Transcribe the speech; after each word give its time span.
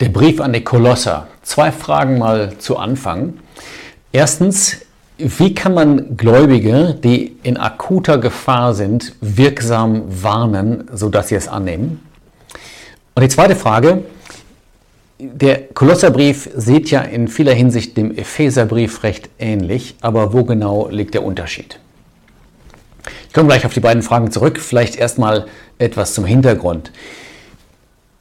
Der 0.00 0.10
Brief 0.10 0.40
an 0.40 0.52
die 0.52 0.62
Kolosser. 0.62 1.26
Zwei 1.42 1.72
Fragen 1.72 2.18
mal 2.18 2.56
zu 2.58 2.76
Anfang. 2.76 3.40
Erstens, 4.12 4.82
wie 5.18 5.54
kann 5.54 5.74
man 5.74 6.16
Gläubige, 6.16 6.96
die 7.02 7.36
in 7.42 7.56
akuter 7.56 8.18
Gefahr 8.18 8.74
sind, 8.74 9.16
wirksam 9.20 10.04
warnen, 10.06 10.88
sodass 10.92 11.30
sie 11.30 11.34
es 11.34 11.48
annehmen? 11.48 12.00
Und 13.16 13.24
die 13.24 13.28
zweite 13.28 13.56
Frage, 13.56 14.04
der 15.18 15.62
Kolosserbrief 15.74 16.48
sieht 16.54 16.92
ja 16.92 17.00
in 17.00 17.26
vieler 17.26 17.54
Hinsicht 17.54 17.96
dem 17.96 18.16
Epheserbrief 18.16 19.02
recht 19.02 19.28
ähnlich, 19.40 19.96
aber 20.00 20.32
wo 20.32 20.44
genau 20.44 20.88
liegt 20.90 21.14
der 21.14 21.24
Unterschied? 21.24 21.80
Ich 23.26 23.34
komme 23.34 23.48
gleich 23.48 23.66
auf 23.66 23.74
die 23.74 23.80
beiden 23.80 24.04
Fragen 24.04 24.30
zurück. 24.30 24.60
Vielleicht 24.60 24.94
erstmal 24.94 25.48
etwas 25.80 26.14
zum 26.14 26.24
Hintergrund. 26.24 26.92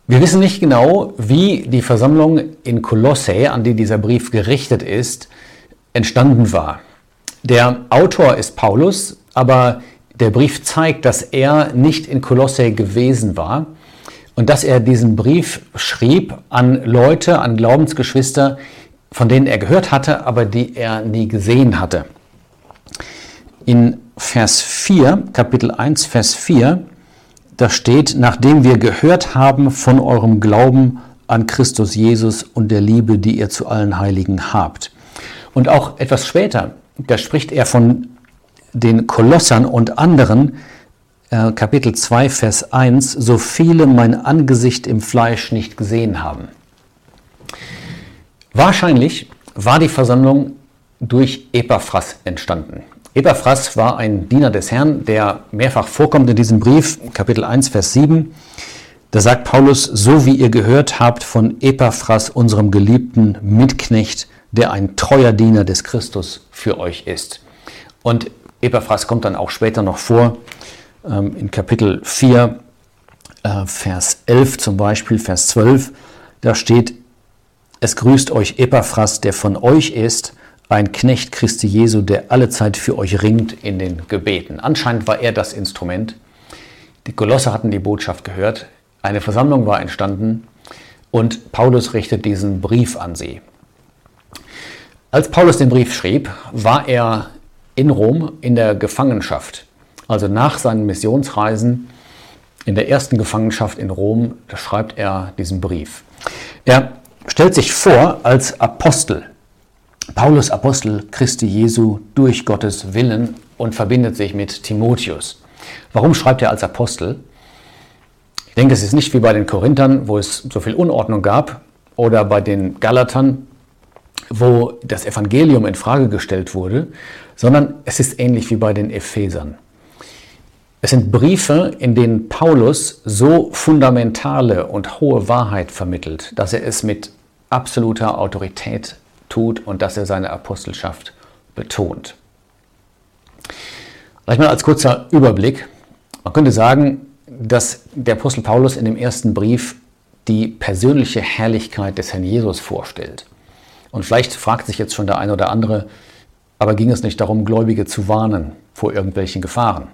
Wir 0.10 0.22
wissen 0.22 0.40
nicht 0.40 0.62
genau, 0.62 1.14
wie 1.18 1.64
die 1.68 1.82
Versammlung 1.82 2.40
in 2.64 2.82
Kolosse, 2.82 3.52
an 3.52 3.66
die 3.66 3.74
dieser 3.74 3.98
Brief 3.98 4.32
gerichtet 4.32 4.82
ist, 4.82 5.28
entstanden 5.92 6.54
war. 6.54 6.80
Der 7.44 7.82
Autor 7.90 8.38
ist 8.38 8.56
Paulus, 8.56 9.18
aber 9.34 9.82
der 10.16 10.30
Brief 10.30 10.64
zeigt, 10.64 11.04
dass 11.04 11.24
er 11.24 11.74
nicht 11.74 12.08
in 12.08 12.22
Kolosse 12.22 12.72
gewesen 12.72 13.36
war 13.36 13.66
und 14.36 14.50
dass 14.50 14.64
er 14.64 14.80
diesen 14.80 15.18
Brief 15.18 15.60
schrieb 15.76 16.36
an 16.48 16.86
Leute, 16.86 17.40
an 17.40 17.58
Glaubensgeschwister, 17.58 18.58
von 19.12 19.28
denen 19.28 19.46
er 19.46 19.58
gehört 19.58 19.92
hatte, 19.92 20.26
aber 20.26 20.46
die 20.46 20.78
er 20.78 21.02
nie 21.02 21.28
gesehen 21.28 21.82
hatte. 21.82 22.06
In 23.66 23.98
Vers 24.16 24.62
4, 24.62 25.26
Kapitel 25.34 25.70
1, 25.70 26.06
Vers 26.06 26.34
4, 26.34 26.86
da 27.58 27.70
steht, 27.70 28.16
nachdem 28.18 28.64
wir 28.64 28.78
gehört 28.78 29.36
haben 29.36 29.72
von 29.72 30.00
eurem 30.00 30.40
Glauben 30.40 31.00
an 31.28 31.48
Christus 31.48 31.96
Jesus 31.96 32.44
und 32.44 32.70
der 32.70 32.82
Liebe, 32.82 33.18
die 33.18 33.38
ihr 33.38 33.50
zu 33.50 33.68
allen 33.68 34.00
Heiligen 34.00 34.54
habt. 34.54 34.92
Und 35.54 35.68
auch 35.68 36.00
etwas 36.00 36.28
später, 36.28 36.76
da 36.98 37.18
spricht 37.18 37.52
er 37.52 37.66
von 37.66 38.08
den 38.74 39.08
Kolossern 39.08 39.66
und 39.66 39.98
anderen, 39.98 40.58
äh, 41.30 41.52
Kapitel 41.52 41.96
2, 41.96 42.30
Vers 42.30 42.72
1, 42.72 43.12
so 43.12 43.38
viele 43.38 43.88
mein 43.88 44.14
Angesicht 44.14 44.88
im 44.88 45.02
Fleisch 45.02 45.52
nicht 45.52 45.78
gesehen 45.78 46.24
haben. 46.24 46.48
Wahrscheinlich 48.54 49.30
war 49.56 49.80
die 49.80 49.90
Versammlung 49.90 50.54
durch 51.00 51.48
Epaphras 51.54 52.18
entstanden. 52.24 52.84
Epaphras 53.18 53.76
war 53.76 53.98
ein 53.98 54.30
Diener 54.30 54.52
des 54.52 54.72
Herrn, 54.72 55.04
der 55.04 55.40
mehrfach 55.52 55.88
vorkommt 55.88 56.30
in 56.30 56.36
diesem 56.36 56.60
Brief, 56.60 57.00
Kapitel 57.16 57.44
1, 57.44 57.70
Vers 57.70 57.94
7. 57.94 58.32
Da 59.10 59.22
sagt 59.22 59.44
Paulus, 59.44 59.86
so 59.86 60.28
wie 60.28 60.36
ihr 60.36 60.50
gehört 60.50 61.00
habt 61.00 61.24
von 61.24 61.60
Epaphras, 61.60 62.30
unserem 62.30 62.70
geliebten 62.70 63.36
Mitknecht, 63.42 64.28
der 64.52 64.70
ein 64.70 64.98
treuer 64.98 65.32
Diener 65.32 65.64
des 65.64 65.84
Christus 65.84 66.46
für 66.52 66.78
euch 66.78 67.08
ist. 67.08 67.42
Und 68.04 68.30
Epaphras 68.62 69.08
kommt 69.08 69.26
dann 69.26 69.36
auch 69.36 69.50
später 69.50 69.82
noch 69.82 69.98
vor, 69.98 70.38
ähm, 71.04 71.36
in 71.36 71.50
Kapitel 71.50 72.02
4, 72.04 72.60
äh, 73.42 73.66
Vers 73.66 74.20
11 74.28 74.60
zum 74.60 74.78
Beispiel, 74.78 75.18
Vers 75.18 75.48
12. 75.48 75.92
Da 76.42 76.54
steht, 76.54 76.94
es 77.80 77.96
grüßt 77.96 78.30
euch 78.30 78.60
Epaphras, 78.60 79.22
der 79.22 79.34
von 79.34 79.58
euch 79.58 79.90
ist, 79.90 80.34
ein 80.70 80.92
Knecht 80.92 81.32
Christi 81.32 81.68
Jesu, 81.68 82.02
der 82.02 82.26
alle 82.30 82.50
Zeit 82.50 82.76
für 82.78 82.98
euch 82.98 83.22
ringt 83.22 83.64
in 83.64 83.80
den 83.80 84.02
Gebeten. 84.08 84.60
Anscheinend 84.60 85.08
war 85.08 85.20
er 85.20 85.32
das 85.32 85.54
Instrument. 85.54 86.16
Die 87.08 87.14
Kolosser 87.14 87.54
hatten 87.54 87.72
die 87.72 87.80
Botschaft 87.80 88.26
gehört, 88.26 88.66
eine 89.02 89.22
Versammlung 89.22 89.66
war 89.66 89.80
entstanden 89.80 90.46
und 91.12 91.54
Paulus 91.54 91.94
richtet 91.94 92.26
diesen 92.26 92.60
Brief 92.60 92.98
an 92.98 93.16
sie. 93.16 93.40
Als 95.10 95.32
Paulus 95.32 95.58
den 95.58 95.70
Brief 95.70 95.96
schrieb, 95.96 96.30
war 96.52 96.90
er 96.90 97.30
in 97.76 97.90
Rom 97.90 98.34
in 98.42 98.56
der 98.56 98.76
Gefangenschaft. 98.76 99.66
Also 100.10 100.28
nach 100.28 100.58
seinen 100.58 100.86
Missionsreisen 100.86 101.88
in 102.66 102.76
der 102.76 102.90
ersten 102.90 103.18
Gefangenschaft 103.18 103.78
in 103.78 103.90
Rom, 103.90 104.34
schreibt 104.54 104.98
er 104.98 105.32
diesen 105.38 105.62
Brief. 105.62 106.04
Er 106.66 106.92
stellt 107.28 107.56
sich 107.56 107.72
vor 107.72 108.20
als 108.24 108.60
Apostel 108.60 109.24
Paulus 110.16 110.52
Apostel 110.52 111.06
Christi 111.12 111.46
Jesu 111.46 112.00
durch 112.16 112.46
Gottes 112.46 112.94
Willen 112.94 113.36
und 113.58 113.76
verbindet 113.76 114.16
sich 114.16 114.34
mit 114.34 114.64
Timotheus. 114.64 115.42
Warum 115.94 116.14
schreibt 116.14 116.42
er 116.42 116.50
als 116.50 116.64
Apostel? 116.64 117.20
Ich 118.48 118.56
denke, 118.56 118.74
es 118.74 118.84
ist 118.84 118.94
nicht 118.94 119.14
wie 119.14 119.20
bei 119.20 119.34
den 119.34 119.46
Korinthern, 119.46 120.08
wo 120.08 120.18
es 120.18 120.48
so 120.52 120.60
viel 120.60 120.74
Unordnung 120.74 121.22
gab, 121.22 121.62
oder 121.96 122.24
bei 122.26 122.42
den 122.42 122.80
Galatern, 122.80 123.48
wo 124.30 124.74
das 124.84 125.06
Evangelium 125.06 125.66
in 125.66 125.76
Frage 125.76 126.10
gestellt 126.10 126.56
wurde, 126.56 126.88
sondern 127.36 127.76
es 127.86 128.00
ist 128.00 128.20
ähnlich 128.20 128.50
wie 128.50 128.56
bei 128.56 128.74
den 128.74 128.92
Ephesern. 128.92 129.58
Es 130.82 130.92
sind 130.92 131.12
Briefe, 131.12 131.72
in 131.80 131.96
denen 131.96 132.30
Paulus 132.30 133.02
so 133.04 133.50
fundamentale 133.52 134.68
und 134.68 135.02
hohe 135.02 135.28
Wahrheit 135.28 135.72
vermittelt, 135.72 136.34
dass 136.36 136.54
er 136.54 136.66
es 136.66 136.84
mit 136.84 137.12
absoluter 137.50 138.20
Autorität 138.20 138.96
tut 139.30 139.66
und 139.66 139.82
dass 139.82 139.98
er 139.98 140.06
seine 140.06 140.30
Apostelschaft 140.30 141.14
betont. 141.56 142.16
Vielleicht 144.24 144.40
mal 144.40 144.50
als 144.50 144.64
kurzer 144.64 145.08
Überblick. 145.12 145.68
Man 146.24 146.34
könnte 146.34 146.52
sagen, 146.52 147.08
dass 147.28 147.84
der 147.94 148.16
Apostel 148.16 148.42
Paulus 148.42 148.78
in 148.78 148.86
dem 148.86 148.98
ersten 148.98 149.34
Brief 149.34 149.76
die 150.28 150.48
persönliche 150.48 151.22
Herrlichkeit 151.22 151.98
des 151.98 152.14
Herrn 152.14 152.24
Jesus 152.24 152.60
vorstellt. 152.60 153.26
Und 153.92 154.04
vielleicht 154.04 154.34
fragt 154.34 154.68
sich 154.68 154.78
jetzt 154.78 154.94
schon 154.94 155.08
der 155.08 155.18
eine 155.18 155.34
oder 155.34 155.50
andere, 155.50 155.88
aber 156.60 156.76
ging 156.76 156.92
es 156.92 157.04
nicht 157.04 157.22
darum, 157.22 157.46
Gläubige 157.46 157.86
zu 157.86 158.08
warnen 158.08 158.54
vor 158.74 158.94
irgendwelchen 158.94 159.42
Gefahren? 159.42 159.88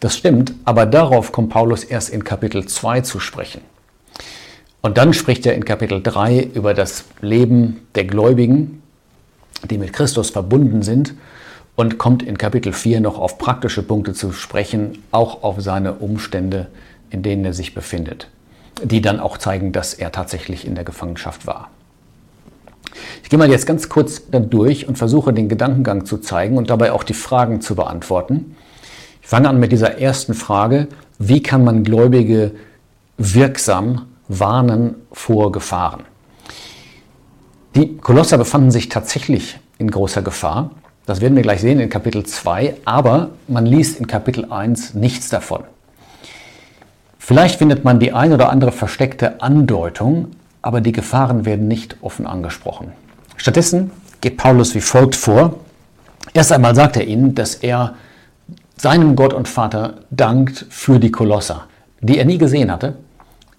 Das 0.00 0.16
stimmt, 0.16 0.52
aber 0.64 0.86
darauf 0.86 1.32
kommt 1.32 1.50
Paulus 1.50 1.84
erst 1.84 2.10
in 2.10 2.24
Kapitel 2.24 2.66
2 2.66 3.00
zu 3.00 3.20
sprechen. 3.20 3.60
Und 4.80 4.96
dann 4.96 5.12
spricht 5.12 5.44
er 5.44 5.54
in 5.54 5.64
Kapitel 5.64 6.02
3 6.02 6.50
über 6.54 6.72
das 6.72 7.04
Leben 7.20 7.80
der 7.94 8.04
Gläubigen, 8.04 8.82
die 9.68 9.78
mit 9.78 9.92
Christus 9.92 10.30
verbunden 10.30 10.82
sind 10.82 11.14
und 11.74 11.98
kommt 11.98 12.22
in 12.22 12.38
Kapitel 12.38 12.72
4 12.72 13.00
noch 13.00 13.18
auf 13.18 13.38
praktische 13.38 13.82
Punkte 13.82 14.12
zu 14.12 14.32
sprechen, 14.32 15.02
auch 15.10 15.42
auf 15.42 15.60
seine 15.60 15.94
Umstände, 15.94 16.68
in 17.10 17.22
denen 17.22 17.44
er 17.44 17.54
sich 17.54 17.74
befindet, 17.74 18.28
die 18.82 19.00
dann 19.00 19.18
auch 19.18 19.38
zeigen, 19.38 19.72
dass 19.72 19.94
er 19.94 20.12
tatsächlich 20.12 20.64
in 20.64 20.76
der 20.76 20.84
Gefangenschaft 20.84 21.46
war. 21.46 21.70
Ich 23.22 23.30
gehe 23.30 23.38
mal 23.38 23.50
jetzt 23.50 23.66
ganz 23.66 23.88
kurz 23.88 24.30
dann 24.30 24.48
durch 24.48 24.88
und 24.88 24.96
versuche 24.96 25.32
den 25.32 25.48
Gedankengang 25.48 26.06
zu 26.06 26.18
zeigen 26.18 26.56
und 26.56 26.70
dabei 26.70 26.92
auch 26.92 27.02
die 27.02 27.14
Fragen 27.14 27.60
zu 27.60 27.74
beantworten. 27.74 28.56
Ich 29.22 29.28
fange 29.28 29.48
an 29.48 29.60
mit 29.60 29.72
dieser 29.72 29.98
ersten 29.98 30.34
Frage, 30.34 30.86
wie 31.18 31.42
kann 31.42 31.64
man 31.64 31.84
Gläubige 31.84 32.52
wirksam 33.18 34.06
warnen 34.28 34.94
vor 35.12 35.52
Gefahren. 35.52 36.04
Die 37.74 37.96
Kolosser 37.96 38.38
befanden 38.38 38.70
sich 38.70 38.88
tatsächlich 38.88 39.58
in 39.78 39.90
großer 39.90 40.22
Gefahr. 40.22 40.70
Das 41.06 41.20
werden 41.20 41.36
wir 41.36 41.42
gleich 41.42 41.60
sehen 41.60 41.80
in 41.80 41.88
Kapitel 41.88 42.24
2, 42.24 42.76
aber 42.84 43.30
man 43.46 43.66
liest 43.66 43.98
in 43.98 44.06
Kapitel 44.06 44.52
1 44.52 44.94
nichts 44.94 45.28
davon. 45.28 45.64
Vielleicht 47.18 47.58
findet 47.58 47.84
man 47.84 48.00
die 48.00 48.12
ein 48.12 48.32
oder 48.32 48.50
andere 48.50 48.72
versteckte 48.72 49.40
Andeutung, 49.40 50.32
aber 50.62 50.80
die 50.80 50.92
Gefahren 50.92 51.44
werden 51.44 51.68
nicht 51.68 51.96
offen 52.00 52.26
angesprochen. 52.26 52.92
Stattdessen 53.36 53.90
geht 54.20 54.36
Paulus 54.36 54.74
wie 54.74 54.80
folgt 54.80 55.14
vor. 55.14 55.54
Erst 56.34 56.52
einmal 56.52 56.74
sagt 56.74 56.96
er 56.96 57.06
ihnen, 57.06 57.34
dass 57.34 57.54
er 57.54 57.94
seinem 58.76 59.16
Gott 59.16 59.32
und 59.32 59.48
Vater 59.48 60.00
dankt 60.10 60.66
für 60.70 60.98
die 60.98 61.10
Kolosser, 61.10 61.64
die 62.00 62.18
er 62.18 62.24
nie 62.24 62.38
gesehen 62.38 62.70
hatte, 62.70 62.96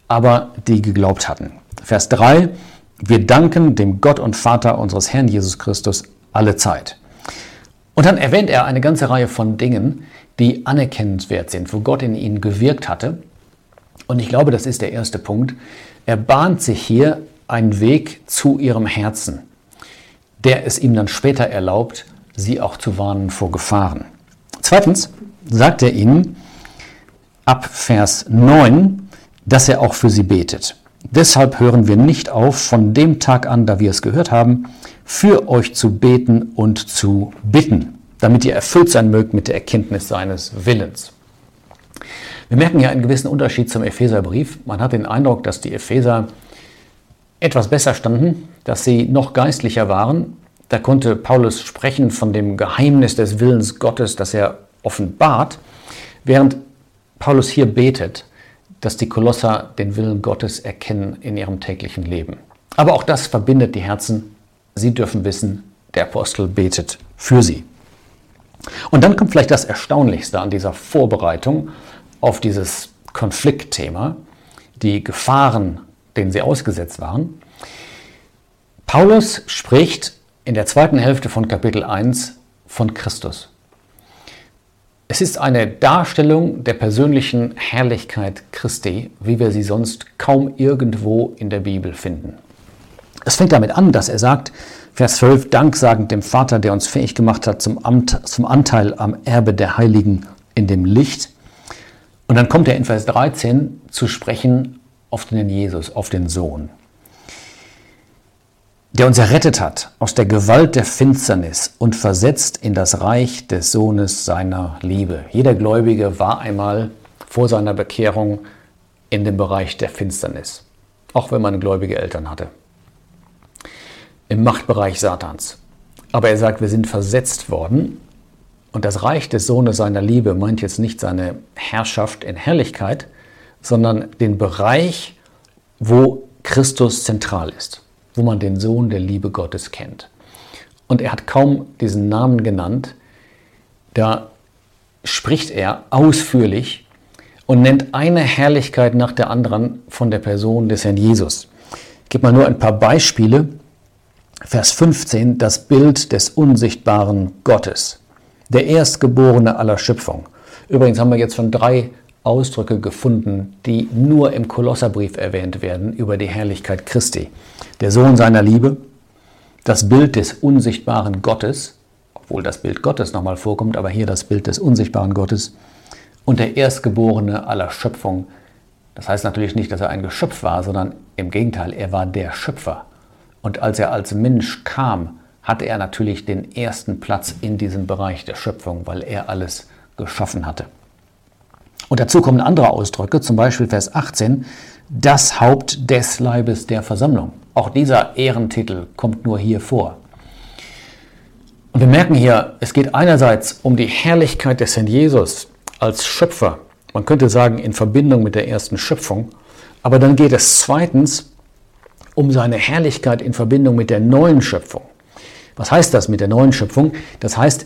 aber 0.10 0.52
die 0.68 0.82
geglaubt 0.82 1.30
hatten. 1.30 1.52
Vers 1.82 2.10
3, 2.10 2.50
wir 3.00 3.26
danken 3.26 3.76
dem 3.76 4.02
Gott 4.02 4.20
und 4.20 4.36
Vater 4.36 4.78
unseres 4.78 5.14
Herrn 5.14 5.30
Jesus 5.30 5.58
Christus 5.58 6.04
alle 6.34 6.58
Zeit. 6.58 6.98
Und 7.94 8.06
dann 8.06 8.18
erwähnt 8.18 8.50
er 8.50 8.66
eine 8.66 8.82
ganze 8.82 9.10
Reihe 9.10 9.28
von 9.28 9.58
Dingen, 9.58 10.06
die 10.40 10.66
anerkennenswert 10.66 11.50
sind, 11.50 11.72
wo 11.74 11.80
Gott 11.82 12.02
in 12.02 12.16
ihnen 12.16 12.42
gewirkt 12.42 12.90
hatte. 12.90 13.22
Und 14.08 14.20
ich 14.20 14.30
glaube, 14.30 14.52
das 14.52 14.66
ist 14.66 14.82
der 14.82 14.92
erste 14.92 15.20
Punkt. 15.20 15.54
Er 16.06 16.18
bahnt 16.18 16.62
sich 16.62 16.82
hier 16.82 17.22
einen 17.48 17.80
Weg 17.80 18.22
zu 18.26 18.58
ihrem 18.58 18.86
Herzen, 18.86 19.40
der 20.44 20.66
es 20.66 20.80
ihm 20.80 20.94
dann 20.94 21.08
später 21.08 21.46
erlaubt, 21.46 22.06
sie 22.36 22.62
auch 22.62 22.78
zu 22.78 22.98
warnen 22.98 23.30
vor 23.30 23.52
Gefahren. 23.52 24.06
Zweitens 24.62 25.12
sagt 25.50 25.84
er 25.84 25.94
ihnen 25.94 26.38
ab 27.46 27.66
Vers 27.66 28.26
9, 28.30 29.09
dass 29.50 29.68
er 29.68 29.82
auch 29.82 29.94
für 29.94 30.10
sie 30.10 30.24
betet. 30.24 30.76
Deshalb 31.04 31.60
hören 31.60 31.88
wir 31.88 31.96
nicht 31.96 32.30
auf, 32.30 32.60
von 32.60 32.94
dem 32.94 33.20
Tag 33.20 33.48
an, 33.48 33.66
da 33.66 33.80
wir 33.80 33.90
es 33.90 34.02
gehört 34.02 34.32
haben, 34.32 34.66
für 35.06 35.50
euch 35.50 35.74
zu 35.74 35.98
beten 35.98 36.52
und 36.56 36.88
zu 36.90 37.34
bitten, 37.44 38.00
damit 38.20 38.46
ihr 38.46 38.54
erfüllt 38.54 38.90
sein 38.90 39.10
mögt 39.10 39.34
mit 39.34 39.48
der 39.48 39.56
Erkenntnis 39.56 40.08
seines 40.08 40.52
Willens. 40.66 41.14
Wir 42.50 42.58
merken 42.58 42.80
ja 42.80 42.90
einen 42.90 43.02
gewissen 43.02 43.28
Unterschied 43.28 43.70
zum 43.70 43.84
Epheserbrief. 43.84 44.60
Man 44.66 44.82
hat 44.82 44.94
den 44.94 45.06
Eindruck, 45.06 45.44
dass 45.44 45.62
die 45.62 45.74
Epheser 45.74 46.28
etwas 47.40 47.70
besser 47.70 47.94
standen, 47.94 48.50
dass 48.64 48.84
sie 48.84 49.04
noch 49.04 49.34
geistlicher 49.34 49.88
waren. 49.88 50.38
Da 50.68 50.80
konnte 50.80 51.16
Paulus 51.16 51.62
sprechen 51.62 52.12
von 52.12 52.34
dem 52.34 52.58
Geheimnis 52.58 53.16
des 53.16 53.40
Willens 53.40 53.80
Gottes, 53.80 54.16
das 54.16 54.34
er 54.34 54.60
offenbart, 54.84 55.60
während 56.24 56.58
Paulus 57.20 57.50
hier 57.50 57.66
betet, 57.66 58.26
dass 58.82 58.98
die 58.98 59.10
Kolosser 59.10 59.72
den 59.78 59.96
Willen 59.96 60.22
Gottes 60.22 60.60
erkennen 60.60 61.18
in 61.22 61.38
ihrem 61.38 61.60
täglichen 61.60 62.04
Leben. 62.04 62.38
Aber 62.76 62.94
auch 62.94 63.04
das 63.04 63.28
verbindet 63.28 63.76
die 63.76 63.82
Herzen. 63.82 64.36
Sie 64.76 64.94
dürfen 64.94 65.26
wissen, 65.26 65.64
der 65.94 66.04
Apostel 66.04 66.48
betet 66.48 66.98
für 67.18 67.44
sie. 67.44 67.64
Und 68.92 69.04
dann 69.04 69.16
kommt 69.16 69.32
vielleicht 69.32 69.52
das 69.52 69.66
Erstaunlichste 69.66 70.40
an 70.40 70.50
dieser 70.50 70.74
Vorbereitung 70.74 71.70
auf 72.22 72.40
dieses 72.40 72.90
Konfliktthema, 73.14 74.16
die 74.76 75.04
Gefahren, 75.04 75.82
denen 76.16 76.32
sie 76.32 76.42
ausgesetzt 76.42 77.00
waren. 77.00 77.42
Paulus 78.86 79.44
spricht 79.48 80.14
in 80.46 80.54
der 80.54 80.66
zweiten 80.66 80.98
Hälfte 80.98 81.30
von 81.30 81.48
Kapitel 81.48 81.84
1 81.84 82.38
von 82.68 82.94
Christus. 82.94 83.50
Es 85.12 85.22
ist 85.22 85.40
eine 85.40 85.66
Darstellung 85.66 86.64
der 86.64 86.76
persönlichen 86.76 87.56
Herrlichkeit 87.56 88.44
Christi, 88.52 89.10
wie 89.20 89.40
wir 89.40 89.50
sie 89.50 89.64
sonst 89.64 90.20
kaum 90.20 90.54
irgendwo 90.58 91.34
in 91.38 91.50
der 91.50 91.62
Bibel 91.62 91.96
finden. 91.96 92.36
Es 93.26 93.38
fängt 93.38 93.52
damit 93.52 93.72
an, 93.72 93.92
dass 93.92 94.08
er 94.08 94.20
sagt, 94.20 94.52
Vers 94.94 95.16
12, 95.16 95.50
Danksagend 95.50 96.12
dem 96.12 96.22
Vater, 96.22 96.60
der 96.60 96.74
uns 96.74 96.86
fähig 96.86 97.16
gemacht 97.16 97.48
hat 97.48 97.60
zum, 97.60 97.84
Amt, 97.84 98.30
zum 98.30 98.46
Anteil 98.46 98.94
am 98.94 99.18
Erbe 99.26 99.56
der 99.56 99.80
Heiligen 99.80 100.28
in 100.54 100.68
dem 100.68 100.86
Licht. 100.86 101.32
Und 102.28 102.36
dann 102.36 102.48
kommt 102.48 102.68
er 102.68 102.76
in 102.76 102.86
Vers 102.86 103.08
13 103.08 103.82
zu 103.90 104.08
sprechen 104.08 104.80
auf 105.10 105.26
den 105.26 105.50
Jesus, 105.50 105.96
auf 105.96 106.12
den 106.12 106.30
Sohn, 106.30 106.70
der 109.00 109.08
uns 109.08 109.18
errettet 109.18 109.62
hat 109.62 109.92
aus 110.00 110.14
der 110.14 110.26
Gewalt 110.26 110.76
der 110.76 110.84
Finsternis 110.84 111.74
und 111.78 111.96
versetzt 111.96 112.58
in 112.58 112.74
das 112.74 113.00
Reich 113.00 113.48
des 113.48 113.72
Sohnes 113.72 114.26
seiner 114.26 114.78
Liebe. 114.82 115.24
Jeder 115.32 115.56
Gläubige 115.56 116.20
war 116.20 116.40
einmal 116.40 116.92
vor 117.26 117.48
seiner 117.48 117.74
Bekehrung 117.74 118.40
in 119.10 119.24
dem 119.24 119.38
Bereich 119.38 119.78
der 119.78 119.88
Finsternis, 119.88 120.66
auch 121.14 121.32
wenn 121.32 121.42
man 121.42 121.62
gläubige 121.62 121.98
Eltern 121.98 122.30
hatte, 122.30 122.50
im 124.28 124.44
Machtbereich 124.44 125.00
Satans. 125.00 125.60
Aber 126.12 126.28
er 126.28 126.38
sagt, 126.38 126.60
wir 126.60 126.68
sind 126.68 126.86
versetzt 126.86 127.50
worden 127.50 128.02
und 128.74 128.84
das 128.84 129.02
Reich 129.02 129.30
des 129.30 129.48
Sohnes 129.48 129.78
seiner 129.78 130.02
Liebe 130.02 130.34
meint 130.34 130.62
jetzt 130.62 130.78
nicht 130.78 131.00
seine 131.00 131.36
Herrschaft 131.56 132.26
in 132.26 132.36
Herrlichkeit, 132.36 133.08
sondern 133.62 134.10
den 134.20 134.38
Bereich, 134.38 135.18
wo 135.80 136.28
Christus 136.44 137.06
zentral 137.06 137.54
ist, 137.58 137.82
wo 138.20 138.24
man 138.24 138.40
den 138.40 138.60
Sohn 138.60 138.90
der 138.90 139.00
Liebe 139.00 139.30
Gottes 139.30 139.72
kennt. 139.72 140.10
Und 140.88 141.02
er 141.02 141.14
hat 141.14 141.26
kaum 141.26 141.68
diesen 141.80 142.10
Namen 142.10 142.44
genannt, 142.44 142.96
da 143.94 144.28
spricht 145.06 145.52
er 145.52 145.86
ausführlich 145.90 146.86
und 147.46 147.62
nennt 147.62 147.94
eine 147.94 148.20
Herrlichkeit 148.20 148.94
nach 148.94 149.14
der 149.14 149.30
anderen 149.30 149.82
von 149.88 150.12
der 150.12 150.20
Person 150.20 150.68
des 150.68 150.84
Herrn 150.84 150.98
Jesus. 150.98 151.48
Ich 152.04 152.10
gebe 152.10 152.28
mal 152.28 152.34
nur 152.34 152.46
ein 152.46 152.60
paar 152.60 152.74
Beispiele. 152.74 153.48
Vers 154.42 154.72
15, 154.72 155.38
das 155.38 155.66
Bild 155.68 156.12
des 156.12 156.30
unsichtbaren 156.30 157.32
Gottes 157.46 158.02
der 158.50 158.66
Erstgeborene 158.66 159.56
aller 159.56 159.78
Schöpfung. 159.78 160.26
Übrigens 160.68 161.00
haben 161.00 161.12
wir 161.12 161.18
jetzt 161.18 161.36
schon 161.36 161.52
drei 161.52 161.92
Ausdrücke 162.24 162.82
gefunden, 162.82 163.56
die 163.66 163.88
nur 163.94 164.34
im 164.34 164.50
Kolosserbrief 164.50 165.16
erwähnt 165.16 165.62
werden 165.62 165.94
über 165.94 166.18
die 166.18 166.28
Herrlichkeit 166.28 166.86
Christi. 166.86 167.30
Der 167.82 167.92
Sohn 167.92 168.18
seiner 168.18 168.42
Liebe, 168.42 168.76
das 169.64 169.88
Bild 169.88 170.18
des 170.18 170.34
unsichtbaren 170.34 171.22
Gottes, 171.22 171.78
obwohl 172.14 172.44
das 172.44 172.62
Bild 172.62 172.82
Gottes 172.82 173.14
nochmal 173.14 173.38
vorkommt, 173.38 173.78
aber 173.78 173.90
hier 173.90 174.06
das 174.06 174.26
Bild 174.26 174.48
des 174.48 174.60
unsichtbaren 174.60 175.14
Gottes 175.14 175.56
und 176.26 176.40
der 176.40 176.58
Erstgeborene 176.58 177.48
aller 177.48 177.70
Schöpfung. 177.72 178.28
Das 178.96 179.08
heißt 179.08 179.24
natürlich 179.24 179.56
nicht, 179.56 179.72
dass 179.72 179.80
er 179.80 179.90
ein 179.90 180.04
Geschöpf 180.04 180.44
war, 180.44 180.62
sondern 180.64 180.94
im 181.16 181.32
Gegenteil, 181.32 181.72
er 181.72 181.94
war 181.94 182.06
der 182.06 182.34
Schöpfer. 182.34 182.84
Und 183.42 183.60
als 183.60 183.80
er 183.80 183.94
als 183.94 184.14
Mensch 184.14 184.66
kam, 184.66 185.20
hatte 185.42 185.64
er 185.64 185.78
natürlich 185.78 186.26
den 186.26 186.54
ersten 186.54 187.00
Platz 187.00 187.34
in 187.40 187.58
diesem 187.58 187.88
Bereich 187.88 188.26
der 188.26 188.36
Schöpfung, 188.36 188.88
weil 188.88 189.04
er 189.04 189.30
alles 189.30 189.70
geschaffen 189.96 190.46
hatte. 190.46 190.66
Und 191.88 192.02
dazu 192.02 192.22
kommen 192.22 192.42
andere 192.42 192.72
Ausdrücke, 192.72 193.22
zum 193.22 193.38
Beispiel 193.38 193.68
Vers 193.68 193.96
18, 193.96 194.46
das 194.90 195.40
Haupt 195.40 195.90
des 195.90 196.20
Leibes 196.20 196.68
der 196.68 196.84
Versammlung. 196.84 197.32
Auch 197.60 197.72
dieser 197.72 198.16
Ehrentitel 198.16 198.88
kommt 198.96 199.26
nur 199.26 199.38
hier 199.38 199.60
vor. 199.60 199.98
Und 201.74 201.82
wir 201.82 201.88
merken 201.88 202.16
hier, 202.16 202.56
es 202.62 202.72
geht 202.72 202.96
einerseits 202.96 203.60
um 203.64 203.76
die 203.76 203.86
Herrlichkeit 203.86 204.62
des 204.62 204.78
Herrn 204.78 204.88
Jesus 204.88 205.50
als 205.78 206.08
Schöpfer, 206.08 206.60
man 206.94 207.04
könnte 207.04 207.28
sagen 207.28 207.58
in 207.60 207.74
Verbindung 207.74 208.24
mit 208.24 208.36
der 208.36 208.48
ersten 208.48 208.78
Schöpfung, 208.78 209.32
aber 209.84 210.00
dann 210.00 210.16
geht 210.16 210.32
es 210.32 210.62
zweitens 210.62 211.34
um 212.16 212.32
seine 212.32 212.56
Herrlichkeit 212.56 213.22
in 213.22 213.34
Verbindung 213.34 213.76
mit 213.76 213.90
der 213.90 214.00
neuen 214.00 214.42
Schöpfung. 214.42 214.84
Was 215.58 215.70
heißt 215.70 215.94
das 215.94 216.08
mit 216.08 216.22
der 216.22 216.30
neuen 216.30 216.54
Schöpfung? 216.54 216.94
Das 217.20 217.36
heißt, 217.36 217.66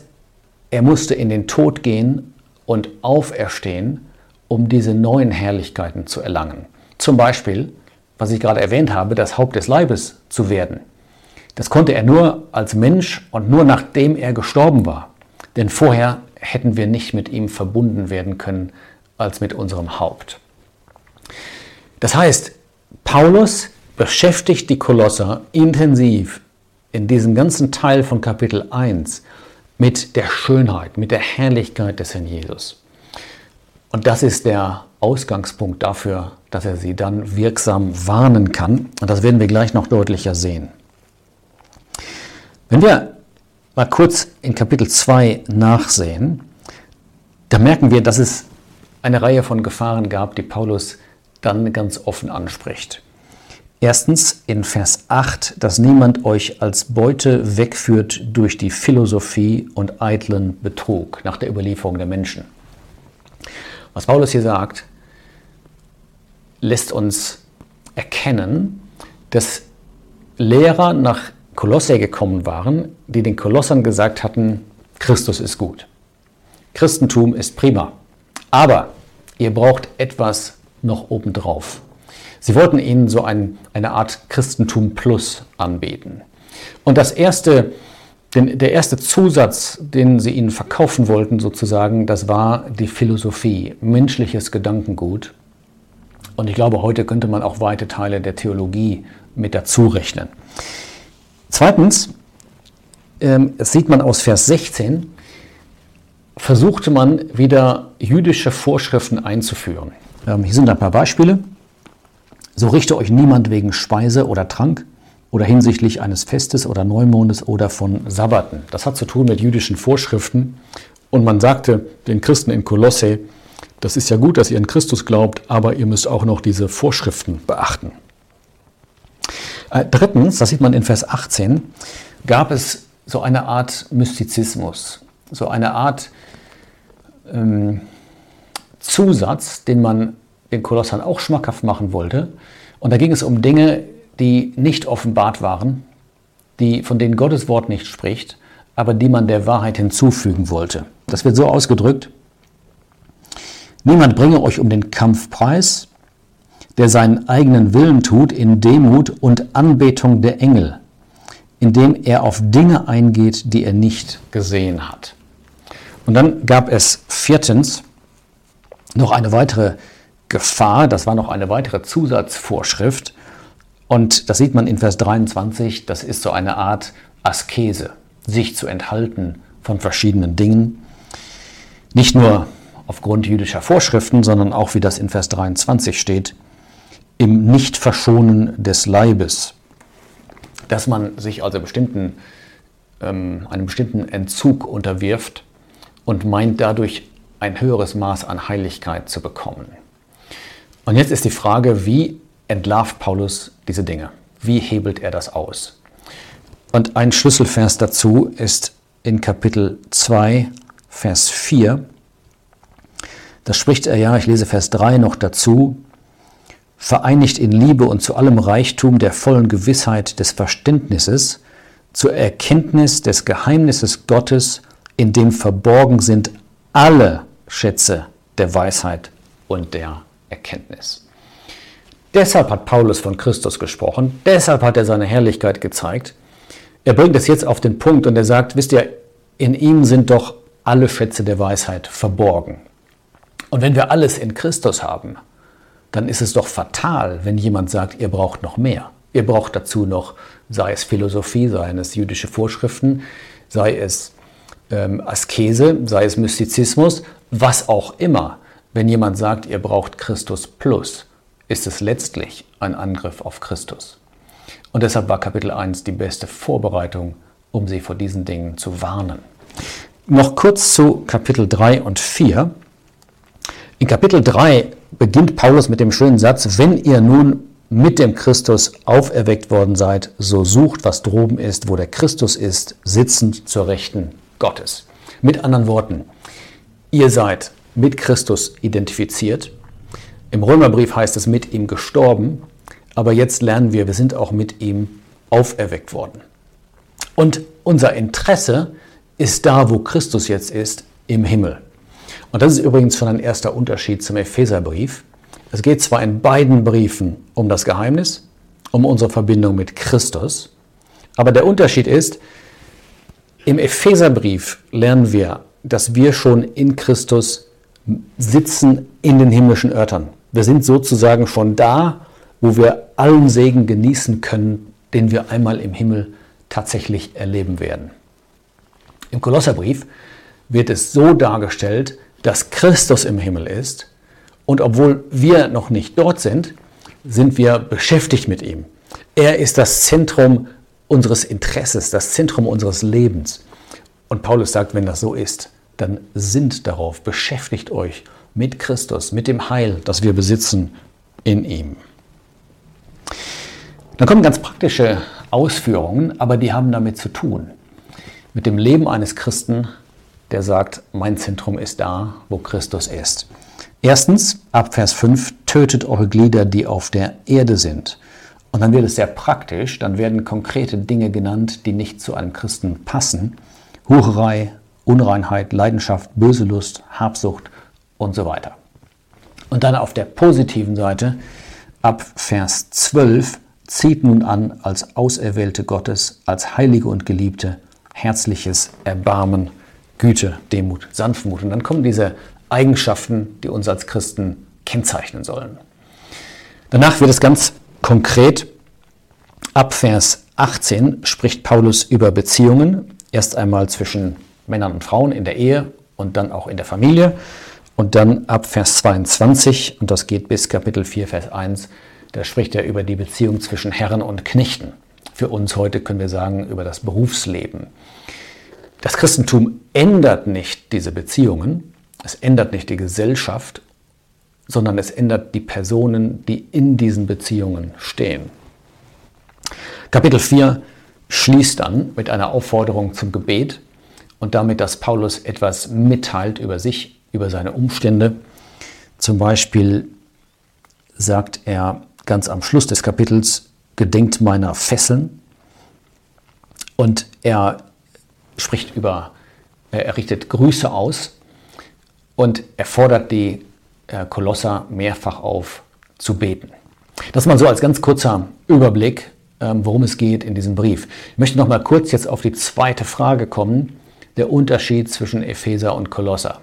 er 0.72 0.82
musste 0.82 1.14
in 1.14 1.30
den 1.30 1.46
Tod 1.46 1.84
gehen 1.84 2.34
und 2.66 2.90
auferstehen, 3.04 4.08
um 4.48 4.70
diese 4.70 4.96
neuen 4.96 5.30
Herrlichkeiten 5.30 6.08
zu 6.08 6.22
erlangen. 6.22 6.66
Zum 6.98 7.16
Beispiel, 7.16 7.74
was 8.24 8.32
ich 8.32 8.40
gerade 8.40 8.62
erwähnt 8.62 8.94
habe, 8.94 9.16
das 9.16 9.38
Haupt 9.38 9.58
des 9.58 9.68
Leibes 9.68 10.22
zu 10.30 10.50
werden. 10.50 10.80
Das 11.56 11.70
konnte 11.70 11.94
er 11.94 12.04
nur 12.04 12.48
als 12.54 12.74
Mensch 12.74 13.28
und 13.32 13.50
nur 13.50 13.66
nachdem 13.66 14.16
er 14.16 14.32
gestorben 14.32 14.86
war. 14.86 15.10
Denn 15.58 15.68
vorher 15.68 16.22
hätten 16.40 16.78
wir 16.78 16.88
nicht 16.88 17.14
mit 17.14 17.28
ihm 17.28 17.50
verbunden 17.50 18.10
werden 18.10 18.38
können 18.38 18.72
als 19.18 19.42
mit 19.42 19.54
unserem 19.54 20.00
Haupt. 20.00 20.40
Das 22.00 22.16
heißt, 22.16 22.54
Paulus 23.04 23.68
beschäftigt 23.98 24.70
die 24.70 24.80
Kolosser 24.80 25.42
intensiv 25.52 26.40
in 26.94 27.08
diesem 27.08 27.36
ganzen 27.36 27.74
Teil 27.74 28.04
von 28.04 28.22
Kapitel 28.22 28.68
1 28.70 29.24
mit 29.78 30.16
der 30.16 30.28
Schönheit, 30.28 30.98
mit 30.98 31.12
der 31.12 31.20
Herrlichkeit 31.20 32.00
des 32.00 32.14
Herrn 32.14 32.26
Jesus. 32.26 32.82
Und 33.92 34.08
das 34.08 34.24
ist 34.24 34.46
der 34.46 34.86
Ausgangspunkt 35.04 35.84
dafür, 35.84 36.32
dass 36.50 36.64
er 36.64 36.78
sie 36.78 36.96
dann 36.96 37.36
wirksam 37.36 37.92
warnen 38.08 38.54
kann. 38.54 38.90
Und 39.02 39.10
das 39.10 39.22
werden 39.22 39.42
wir 39.42 39.48
gleich 39.48 39.74
noch 39.74 39.88
deutlicher 39.88 40.34
sehen. 40.34 40.70
Wenn 42.70 42.82
wir 42.82 43.18
mal 43.76 43.86
kurz 43.86 44.30
in 44.42 44.56
Kapitel 44.56 44.88
2 44.88 45.44
nachsehen, 45.54 46.42
da 47.50 47.60
merken 47.60 47.92
wir, 47.92 48.02
dass 48.02 48.18
es 48.18 48.46
eine 49.02 49.22
Reihe 49.22 49.44
von 49.44 49.62
Gefahren 49.62 50.08
gab, 50.08 50.36
die 50.36 50.42
Paulus 50.42 50.98
dann 51.42 51.74
ganz 51.74 52.00
offen 52.06 52.30
anspricht. 52.30 53.04
Erstens 53.82 54.44
in 54.48 54.64
Vers 54.64 55.04
8, 55.10 55.56
dass 55.62 55.80
niemand 55.80 56.24
euch 56.24 56.62
als 56.62 56.86
Beute 56.86 57.58
wegführt 57.58 58.22
durch 58.32 58.58
die 58.58 58.70
Philosophie 58.70 59.68
und 59.74 60.02
eitlen 60.02 60.62
Betrug 60.62 61.20
nach 61.26 61.36
der 61.36 61.50
Überlieferung 61.50 61.98
der 61.98 62.08
Menschen. 62.08 62.46
Was 63.94 64.06
Paulus 64.06 64.32
hier 64.32 64.42
sagt, 64.42 64.86
lässt 66.64 66.94
uns 66.94 67.40
erkennen, 67.96 68.82
dass 69.32 69.64
Lehrer 70.38 70.94
nach 70.94 71.32
Kolosse 71.56 72.00
gekommen 72.00 72.46
waren, 72.46 72.96
die 73.08 73.22
den 73.22 73.36
Kolossern 73.36 73.84
gesagt 73.84 74.24
hatten, 74.24 74.62
Christus 74.98 75.40
ist 75.40 75.58
gut. 75.58 75.88
Christentum 76.74 77.36
ist 77.36 77.58
prima. 77.58 77.92
Aber 78.50 78.90
ihr 79.38 79.54
braucht 79.54 79.90
etwas 79.98 80.58
noch 80.82 81.12
obendrauf. 81.12 81.82
Sie 82.40 82.56
wollten 82.56 82.80
ihnen 82.80 83.10
so 83.10 83.24
ein, 83.24 83.58
eine 83.74 83.92
Art 83.92 84.30
Christentum 84.30 84.96
Plus 84.96 85.44
anbieten. 85.58 86.22
Und 86.86 86.98
das 86.98 87.12
erste, 87.12 87.74
den, 88.36 88.58
der 88.58 88.72
erste 88.72 88.96
Zusatz, 88.98 89.80
den 89.82 90.20
sie 90.20 90.32
ihnen 90.32 90.50
verkaufen 90.50 91.08
wollten, 91.10 91.40
sozusagen, 91.40 92.06
das 92.06 92.28
war 92.28 92.70
die 92.70 92.88
Philosophie, 92.88 93.76
menschliches 93.82 94.52
Gedankengut. 94.52 95.34
Und 96.36 96.50
ich 96.50 96.56
glaube, 96.56 96.82
heute 96.82 97.06
könnte 97.06 97.28
man 97.28 97.42
auch 97.44 97.60
weite 97.60 97.88
Teile 97.88 98.22
der 98.22 98.36
Theologie 98.36 99.06
mit 99.36 99.56
dazu 99.56 99.88
rechnen. 99.88 100.30
Zweitens, 101.50 102.10
ähm, 103.20 103.54
das 103.58 103.72
sieht 103.72 103.90
man 103.90 104.02
aus 104.02 104.22
Vers 104.22 104.46
16, 104.48 105.12
versuchte 106.38 106.90
man 106.92 107.22
wieder 107.34 107.92
jüdische 108.00 108.52
Vorschriften 108.52 109.24
einzuführen. 109.24 109.92
Ähm, 110.28 110.44
hier 110.44 110.54
sind 110.54 110.70
ein 110.70 110.80
paar 110.80 110.92
Beispiele. 110.92 111.40
So 112.56 112.70
richte 112.70 112.98
euch 112.98 113.10
niemand 113.10 113.50
wegen 113.50 113.74
Speise 113.74 114.28
oder 114.28 114.48
Trank 114.48 114.86
oder 115.32 115.46
hinsichtlich 115.46 116.02
eines 116.02 116.24
Festes 116.24 116.68
oder 116.68 116.84
Neumondes 116.84 117.48
oder 117.48 117.70
von 117.70 118.02
Sabbaten. 118.08 118.64
Das 118.72 118.86
hat 118.86 118.98
zu 118.98 119.06
tun 119.06 119.26
mit 119.26 119.42
jüdischen 119.42 119.76
Vorschriften. 119.76 120.58
Und 121.10 121.24
man 121.24 121.40
sagte 121.40 121.86
den 122.08 122.22
Christen 122.22 122.52
in 122.52 122.64
Kolosse, 122.64 123.20
das 123.84 123.98
ist 123.98 124.10
ja 124.10 124.16
gut, 124.16 124.38
dass 124.38 124.50
ihr 124.50 124.58
an 124.58 124.66
Christus 124.66 125.06
glaubt, 125.06 125.42
aber 125.50 125.76
ihr 125.76 125.86
müsst 125.86 126.08
auch 126.08 126.24
noch 126.24 126.40
diese 126.40 126.70
Vorschriften 126.70 127.42
beachten. 127.46 127.92
Äh, 129.72 129.84
drittens, 129.92 130.38
das 130.38 130.50
sieht 130.50 130.62
man 130.62 130.72
in 130.72 130.84
Vers 130.84 131.08
18, 131.08 131.62
gab 132.26 132.52
es 132.52 132.86
so 133.06 133.22
eine 133.22 133.46
Art 133.46 133.88
Mystizismus, 133.92 135.02
so 135.32 135.50
eine 135.50 135.74
Art 135.74 136.12
ähm, 137.30 137.82
Zusatz, 138.80 139.66
den 139.66 139.82
man 139.82 140.16
den 140.54 140.64
Kolossern 140.64 141.02
auch 141.02 141.20
schmackhaft 141.20 141.66
machen 141.66 141.92
wollte. 141.92 142.30
Und 142.80 142.92
da 142.92 142.98
ging 142.98 143.12
es 143.12 143.22
um 143.22 143.42
Dinge, 143.42 143.84
die 144.18 144.54
nicht 144.56 144.86
offenbart 144.86 145.42
waren, 145.42 145.84
die, 146.62 146.84
von 146.84 147.00
denen 147.00 147.18
Gottes 147.18 147.50
Wort 147.50 147.68
nicht 147.68 147.88
spricht, 147.88 148.38
aber 148.78 148.94
die 148.94 149.10
man 149.10 149.28
der 149.28 149.46
Wahrheit 149.46 149.76
hinzufügen 149.76 150.50
wollte. 150.50 150.86
Das 151.08 151.26
wird 151.26 151.36
so 151.36 151.48
ausgedrückt, 151.48 152.10
niemand 153.84 154.16
bringe 154.16 154.42
euch 154.42 154.60
um 154.60 154.70
den 154.70 154.92
Kampf 154.92 155.30
preis, 155.30 155.88
der 156.78 156.90
seinen 156.90 157.30
eigenen 157.30 157.74
Willen 157.74 158.02
tut 158.02 158.32
in 158.32 158.62
Demut 158.62 159.10
und 159.10 159.56
Anbetung 159.56 160.22
der 160.22 160.42
Engel, 160.42 160.80
indem 161.60 161.96
er 162.04 162.24
auf 162.24 162.40
Dinge 162.42 162.88
eingeht, 162.88 163.54
die 163.54 163.64
er 163.64 163.74
nicht 163.74 164.20
gesehen 164.32 164.90
hat. 164.90 165.16
Und 166.06 166.16
dann 166.16 166.46
gab 166.46 166.70
es 166.70 167.04
viertens 167.08 167.84
noch 168.96 169.12
eine 169.12 169.32
weitere 169.32 169.76
Gefahr, 170.30 170.88
das 170.88 171.06
war 171.06 171.16
noch 171.16 171.30
eine 171.30 171.50
weitere 171.50 171.84
Zusatzvorschrift. 171.84 173.14
Und 173.88 174.30
das 174.30 174.40
sieht 174.40 174.56
man 174.56 174.68
in 174.68 174.78
Vers 174.78 174.98
23, 174.98 175.86
das 175.86 176.04
ist 176.04 176.24
so 176.24 176.32
eine 176.32 176.58
Art 176.58 176.94
Askese, 177.22 177.92
sich 178.26 178.56
zu 178.56 178.68
enthalten 178.68 179.42
von 179.62 179.80
verschiedenen 179.80 180.36
Dingen. 180.36 180.84
Nicht 181.94 182.16
nur 182.16 182.48
aufgrund 182.88 183.28
jüdischer 183.28 183.62
Vorschriften, 183.62 184.24
sondern 184.24 184.54
auch, 184.54 184.74
wie 184.74 184.80
das 184.80 185.00
in 185.00 185.10
Vers 185.10 185.30
23 185.30 186.00
steht, 186.00 186.36
im 187.18 187.46
Nichtverschonen 187.46 188.62
des 188.62 188.86
Leibes. 188.86 189.54
Dass 190.68 190.88
man 190.88 191.18
sich 191.18 191.44
also 191.44 191.60
bestimmten, 191.60 192.14
ähm, 193.02 193.48
einem 193.50 193.66
bestimmten 193.68 194.10
Entzug 194.10 194.66
unterwirft 194.66 195.44
und 196.06 196.26
meint 196.26 196.60
dadurch 196.60 197.08
ein 197.40 197.60
höheres 197.60 197.96
Maß 197.96 198.26
an 198.26 198.48
Heiligkeit 198.48 199.10
zu 199.10 199.22
bekommen. 199.22 199.68
Und 200.86 200.96
jetzt 200.96 201.12
ist 201.12 201.26
die 201.26 201.30
Frage, 201.30 201.86
wie 201.86 202.20
entlarvt 202.48 203.00
Paulus 203.00 203.52
diese 203.68 203.84
Dinge? 203.84 204.12
Wie 204.42 204.60
hebelt 204.60 205.00
er 205.00 205.12
das 205.12 205.32
aus? 205.32 205.80
Und 206.74 206.98
ein 206.98 207.12
Schlüsselvers 207.12 207.78
dazu 207.78 208.34
ist 208.36 208.74
in 209.04 209.22
Kapitel 209.22 209.80
2, 209.92 210.50
Vers 210.90 211.30
4. 211.30 211.86
Da 213.44 213.54
spricht 213.54 213.88
er 213.88 213.98
ja, 213.98 214.16
ich 214.18 214.26
lese 214.26 214.46
Vers 214.46 214.70
3 214.70 214.98
noch 214.98 215.16
dazu, 215.16 215.78
vereinigt 216.78 217.40
in 217.40 217.52
Liebe 217.52 217.86
und 217.86 218.02
zu 218.02 218.16
allem 218.16 218.40
Reichtum 218.40 219.00
der 219.00 219.12
vollen 219.12 219.48
Gewissheit 219.48 220.20
des 220.20 220.32
Verständnisses, 220.32 221.42
zur 221.92 222.14
Erkenntnis 222.14 223.02
des 223.02 223.26
Geheimnisses 223.26 224.08
Gottes, 224.08 224.62
in 224.98 225.14
dem 225.14 225.32
verborgen 225.32 226.00
sind 226.00 226.32
alle 226.72 227.24
Schätze 227.48 228.08
der 228.38 228.54
Weisheit 228.54 229.12
und 229.48 229.74
der 229.74 230.02
Erkenntnis. 230.30 231.06
Deshalb 232.14 232.50
hat 232.50 232.66
Paulus 232.66 233.00
von 233.00 233.18
Christus 233.18 233.60
gesprochen, 233.60 234.22
deshalb 234.26 234.62
hat 234.62 234.78
er 234.78 234.86
seine 234.86 235.06
Herrlichkeit 235.06 235.62
gezeigt. 235.62 236.14
Er 236.86 236.94
bringt 236.94 237.16
es 237.16 237.28
jetzt 237.28 237.46
auf 237.46 237.62
den 237.62 237.80
Punkt 237.80 238.08
und 238.08 238.16
er 238.16 238.26
sagt, 238.26 238.56
wisst 238.56 238.72
ihr, 238.72 238.90
in 239.38 239.54
ihm 239.54 239.84
sind 239.84 240.10
doch 240.10 240.36
alle 240.64 240.90
Schätze 240.90 241.24
der 241.24 241.40
Weisheit 241.40 241.88
verborgen. 241.88 242.62
Und 243.54 243.62
wenn 243.62 243.76
wir 243.76 243.92
alles 243.92 244.18
in 244.18 244.34
Christus 244.34 244.82
haben, 244.82 245.16
dann 245.92 246.10
ist 246.10 246.24
es 246.24 246.34
doch 246.34 246.48
fatal, 246.48 247.20
wenn 247.22 247.38
jemand 247.38 247.70
sagt, 247.70 248.02
ihr 248.02 248.08
braucht 248.08 248.42
noch 248.42 248.58
mehr. 248.58 248.90
Ihr 249.14 249.28
braucht 249.28 249.56
dazu 249.56 249.86
noch, 249.86 250.16
sei 250.50 250.72
es 250.72 250.84
Philosophie, 250.84 251.48
sei 251.50 251.70
es 251.70 251.94
jüdische 251.94 252.28
Vorschriften, 252.28 253.04
sei 253.50 253.78
es 253.78 254.14
ähm, 254.72 255.04
Askese, 255.06 255.78
sei 255.86 256.04
es 256.06 256.18
Mystizismus, 256.18 257.04
was 257.30 257.70
auch 257.70 258.00
immer. 258.00 258.40
Wenn 258.74 258.90
jemand 258.90 259.20
sagt, 259.20 259.46
ihr 259.46 259.62
braucht 259.62 260.00
Christus 260.00 260.48
plus, 260.48 261.06
ist 261.48 261.68
es 261.68 261.80
letztlich 261.80 262.46
ein 262.60 262.74
Angriff 262.74 263.22
auf 263.22 263.40
Christus. 263.40 264.00
Und 264.72 264.82
deshalb 264.82 265.10
war 265.10 265.20
Kapitel 265.20 265.52
1 265.52 265.84
die 265.84 265.92
beste 265.92 266.26
Vorbereitung, 266.26 267.14
um 267.52 267.68
sie 267.68 267.82
vor 267.82 267.94
diesen 267.94 268.26
Dingen 268.26 268.58
zu 268.58 268.82
warnen. 268.82 269.20
Noch 270.08 270.36
kurz 270.36 270.74
zu 270.74 271.04
Kapitel 271.06 271.48
3 271.48 271.84
und 271.84 272.00
4. 272.00 272.50
In 273.84 273.90
Kapitel 273.90 274.22
3 274.22 274.68
beginnt 274.98 275.36
Paulus 275.36 275.68
mit 275.68 275.82
dem 275.82 275.92
schönen 275.92 276.18
Satz, 276.18 276.58
wenn 276.58 276.78
ihr 276.78 277.02
nun 277.02 277.50
mit 277.70 278.00
dem 278.00 278.16
Christus 278.16 278.72
auferweckt 278.86 279.52
worden 279.52 279.76
seid, 279.76 280.12
so 280.18 280.46
sucht, 280.46 280.86
was 280.86 281.02
droben 281.02 281.38
ist, 281.38 281.68
wo 281.68 281.76
der 281.76 281.88
Christus 281.88 282.38
ist, 282.38 282.78
sitzend 282.86 283.50
zur 283.50 283.68
Rechten 283.68 284.12
Gottes. 284.40 284.86
Mit 285.22 285.44
anderen 285.44 285.68
Worten, 285.68 286.06
ihr 286.92 287.10
seid 287.10 287.52
mit 287.76 287.98
Christus 287.98 288.56
identifiziert. 288.62 289.52
Im 290.32 290.44
Römerbrief 290.44 290.96
heißt 290.96 291.18
es 291.18 291.28
mit 291.28 291.52
ihm 291.52 291.68
gestorben, 291.68 292.44
aber 292.96 293.12
jetzt 293.12 293.42
lernen 293.42 293.74
wir, 293.74 293.86
wir 293.86 293.94
sind 293.94 294.14
auch 294.14 294.32
mit 294.32 294.62
ihm 294.62 294.88
auferweckt 295.30 295.92
worden. 295.92 296.22
Und 297.16 297.42
unser 297.66 297.92
Interesse 297.96 298.76
ist 299.18 299.46
da, 299.46 299.70
wo 299.70 299.80
Christus 299.80 300.30
jetzt 300.30 300.52
ist, 300.52 300.86
im 301.08 301.26
Himmel. 301.26 301.62
Und 302.34 302.42
das 302.42 302.54
ist 302.54 302.66
übrigens 302.66 302.98
schon 302.98 303.08
ein 303.08 303.20
erster 303.20 303.56
Unterschied 303.56 304.02
zum 304.02 304.18
Epheserbrief. 304.18 305.04
Es 305.52 305.62
geht 305.62 305.84
zwar 305.84 306.02
in 306.02 306.20
beiden 306.20 306.64
Briefen 306.64 307.18
um 307.36 307.48
das 307.48 307.64
Geheimnis, 307.64 308.28
um 308.72 308.86
unsere 308.86 309.12
Verbindung 309.12 309.56
mit 309.56 309.76
Christus, 309.76 310.50
aber 311.16 311.32
der 311.32 311.46
Unterschied 311.46 311.86
ist, 311.86 312.18
im 313.46 313.60
Epheserbrief 313.60 314.64
lernen 314.72 315.14
wir, 315.14 315.42
dass 315.62 315.94
wir 315.94 316.12
schon 316.12 316.44
in 316.44 316.76
Christus 316.76 317.50
sitzen 318.18 318.88
in 319.04 319.20
den 319.20 319.30
himmlischen 319.30 319.72
Örtern. 319.72 320.10
Wir 320.32 320.44
sind 320.44 320.66
sozusagen 320.66 321.28
schon 321.28 321.56
da, 321.56 322.08
wo 322.42 322.58
wir 322.58 322.88
allen 322.96 323.30
Segen 323.30 323.68
genießen 323.68 324.22
können, 324.22 324.74
den 324.96 325.12
wir 325.12 325.30
einmal 325.30 325.60
im 325.60 325.74
Himmel 325.74 326.14
tatsächlich 326.50 327.12
erleben 327.16 327.60
werden. 327.60 327.92
Im 329.12 329.22
Kolosserbrief 329.22 329.86
wird 330.50 330.72
es 330.72 330.94
so 330.94 331.14
dargestellt, 331.14 332.00
dass 332.24 332.50
Christus 332.50 333.06
im 333.06 333.20
Himmel 333.20 333.48
ist 333.48 333.88
und 334.46 334.62
obwohl 334.62 335.04
wir 335.12 335.48
noch 335.48 335.70
nicht 335.70 335.98
dort 335.98 336.20
sind, 336.20 336.54
sind 337.06 337.38
wir 337.38 337.60
beschäftigt 337.60 338.28
mit 338.28 338.42
ihm. 338.42 338.66
Er 339.16 339.38
ist 339.38 339.58
das 339.58 339.84
Zentrum 339.84 340.48
unseres 340.88 341.24
Interesses, 341.24 341.90
das 341.90 342.12
Zentrum 342.12 342.48
unseres 342.48 342.82
Lebens. 342.82 343.44
Und 344.08 344.22
Paulus 344.22 344.52
sagt, 344.52 344.74
wenn 344.74 344.86
das 344.86 345.00
so 345.00 345.14
ist, 345.14 345.50
dann 345.78 346.00
sind 346.14 346.68
darauf, 346.68 347.02
beschäftigt 347.02 347.72
euch 347.72 348.04
mit 348.36 348.60
Christus, 348.60 349.12
mit 349.12 349.28
dem 349.28 349.50
Heil, 349.50 349.82
das 349.86 350.04
wir 350.04 350.14
besitzen 350.14 350.74
in 351.24 351.46
ihm. 351.46 351.78
Dann 353.98 354.08
kommen 354.08 354.22
ganz 354.22 354.40
praktische 354.40 355.02
Ausführungen, 355.30 356.20
aber 356.20 356.38
die 356.38 356.54
haben 356.54 356.72
damit 356.72 356.98
zu 356.98 357.10
tun. 357.10 357.52
Mit 358.34 358.46
dem 358.46 358.58
Leben 358.58 358.88
eines 358.88 359.16
Christen, 359.16 359.68
der 360.34 360.42
sagt, 360.42 360.82
mein 360.92 361.16
Zentrum 361.16 361.60
ist 361.60 361.80
da, 361.80 362.16
wo 362.28 362.40
Christus 362.40 362.88
ist. 362.88 363.28
Erstens, 363.84 364.40
ab 364.52 364.74
Vers 364.74 364.92
5, 364.92 365.34
tötet 365.46 365.86
eure 365.86 366.08
Glieder, 366.08 366.44
die 366.44 366.66
auf 366.66 366.90
der 366.90 367.14
Erde 367.28 367.56
sind. 367.56 368.00
Und 368.52 368.62
dann 368.62 368.74
wird 368.74 368.84
es 368.84 368.96
sehr 368.96 369.08
praktisch, 369.08 369.78
dann 369.78 370.00
werden 370.00 370.26
konkrete 370.26 370.78
Dinge 370.78 371.12
genannt, 371.12 371.68
die 371.68 371.72
nicht 371.72 372.02
zu 372.02 372.16
einem 372.16 372.34
Christen 372.34 372.84
passen. 372.84 373.36
Hurerei, 373.88 374.54
Unreinheit, 374.86 375.54
Leidenschaft, 375.54 376.10
böse 376.16 376.46
Lust, 376.46 376.84
Habsucht 376.90 377.52
und 378.00 378.16
so 378.16 378.26
weiter. 378.26 378.56
Und 379.50 379.64
dann 379.64 379.76
auf 379.76 379.94
der 379.94 380.06
positiven 380.06 380.76
Seite, 380.76 381.16
ab 381.84 382.04
Vers 382.16 382.72
12, 382.72 383.40
zieht 383.68 384.04
nun 384.04 384.24
an 384.24 384.60
als 384.64 384.96
Auserwählte 384.96 385.64
Gottes, 385.64 386.22
als 386.26 386.58
Heilige 386.58 386.88
und 386.90 387.06
Geliebte, 387.06 387.60
herzliches 387.94 388.72
Erbarmen, 388.84 389.52
Güte, 389.98 390.38
Demut, 390.52 390.88
Sanftmut. 390.92 391.44
Und 391.44 391.50
dann 391.50 391.64
kommen 391.64 391.84
diese 391.84 392.16
Eigenschaften, 392.50 393.40
die 393.44 393.50
uns 393.50 393.68
als 393.68 393.88
Christen 393.88 394.48
kennzeichnen 394.66 395.24
sollen. 395.24 395.58
Danach 396.70 397.00
wird 397.00 397.10
es 397.10 397.20
ganz 397.20 397.54
konkret. 397.82 398.48
Ab 399.54 399.74
Vers 399.74 400.24
18 400.36 401.06
spricht 401.06 401.44
Paulus 401.44 401.84
über 401.84 402.12
Beziehungen, 402.12 402.98
erst 403.12 403.36
einmal 403.36 403.70
zwischen 403.70 404.16
Männern 404.48 404.72
und 404.72 404.84
Frauen 404.84 405.12
in 405.12 405.26
der 405.26 405.36
Ehe 405.36 405.72
und 405.96 406.18
dann 406.18 406.32
auch 406.32 406.48
in 406.48 406.58
der 406.58 406.66
Familie. 406.66 407.14
Und 407.76 407.96
dann 407.96 408.26
ab 408.26 408.46
Vers 408.46 408.78
22, 408.78 409.82
und 409.82 409.90
das 409.90 410.08
geht 410.08 410.28
bis 410.28 410.50
Kapitel 410.50 410.86
4, 410.86 411.08
Vers 411.08 411.32
1, 411.32 411.70
da 412.12 412.24
spricht 412.24 412.54
er 412.56 412.64
über 412.64 412.84
die 412.84 412.96
Beziehung 412.96 413.42
zwischen 413.42 413.72
Herren 413.72 414.02
und 414.02 414.26
Knechten. 414.26 414.74
Für 415.14 415.30
uns 415.30 415.56
heute 415.56 415.80
können 415.80 416.00
wir 416.00 416.10
sagen 416.10 416.48
über 416.48 416.64
das 416.64 416.82
Berufsleben. 416.82 417.68
Das 418.84 418.98
Christentum 418.98 419.62
ändert 419.72 420.28
nicht 420.28 420.74
diese 420.74 420.92
Beziehungen, 420.92 421.74
es 422.04 422.16
ändert 422.16 422.52
nicht 422.52 422.70
die 422.70 422.76
Gesellschaft, 422.76 423.62
sondern 424.50 424.78
es 424.78 424.92
ändert 424.92 425.34
die 425.34 425.40
Personen, 425.40 426.26
die 426.26 426.46
in 426.52 426.76
diesen 426.76 427.08
Beziehungen 427.08 427.72
stehen. 427.78 428.30
Kapitel 429.90 430.20
4 430.20 430.62
schließt 431.08 431.62
dann 431.62 431.94
mit 431.96 432.10
einer 432.10 432.32
Aufforderung 432.32 432.94
zum 432.94 433.14
Gebet 433.14 433.62
und 434.20 434.36
damit, 434.36 434.60
dass 434.60 434.76
Paulus 434.76 435.20
etwas 435.20 435.70
mitteilt 435.70 436.40
über 436.40 436.60
sich, 436.60 437.00
über 437.14 437.30
seine 437.30 437.54
Umstände. 437.54 438.18
Zum 438.98 439.18
Beispiel 439.18 439.88
sagt 440.98 441.40
er 441.46 441.84
ganz 442.06 442.28
am 442.28 442.42
Schluss 442.42 442.68
des 442.68 442.84
Kapitels, 442.84 443.46
gedenkt 443.78 444.20
meiner 444.20 444.54
Fesseln. 444.56 445.22
Und 446.76 447.06
er 447.22 447.60
spricht 448.38 448.76
über, 448.76 449.12
er 449.72 449.98
richtet 449.98 450.30
Grüße 450.30 450.72
aus 450.72 451.18
und 452.16 452.44
er 452.58 452.66
fordert 452.66 453.12
die 453.12 453.46
äh, 453.88 454.06
Kolosser 454.06 454.66
mehrfach 454.70 455.22
auf 455.22 455.64
zu 455.98 456.16
beten. 456.16 456.50
Das 457.12 457.26
mal 457.26 457.38
so 457.38 457.48
als 457.48 457.60
ganz 457.60 457.82
kurzer 457.82 458.28
Überblick, 458.48 459.12
ähm, 459.40 459.66
worum 459.66 459.84
es 459.84 459.98
geht 459.98 460.24
in 460.24 460.36
diesem 460.36 460.56
Brief. 460.56 460.88
Ich 461.12 461.18
möchte 461.18 461.38
noch 461.38 461.48
mal 461.48 461.64
kurz 461.64 461.92
jetzt 461.92 462.08
auf 462.08 462.22
die 462.22 462.32
zweite 462.32 462.86
Frage 462.86 463.28
kommen, 463.28 463.78
der 464.18 464.32
Unterschied 464.32 464.92
zwischen 464.92 465.24
Epheser 465.24 465.76
und 465.76 465.90
Kolosser. 465.90 466.40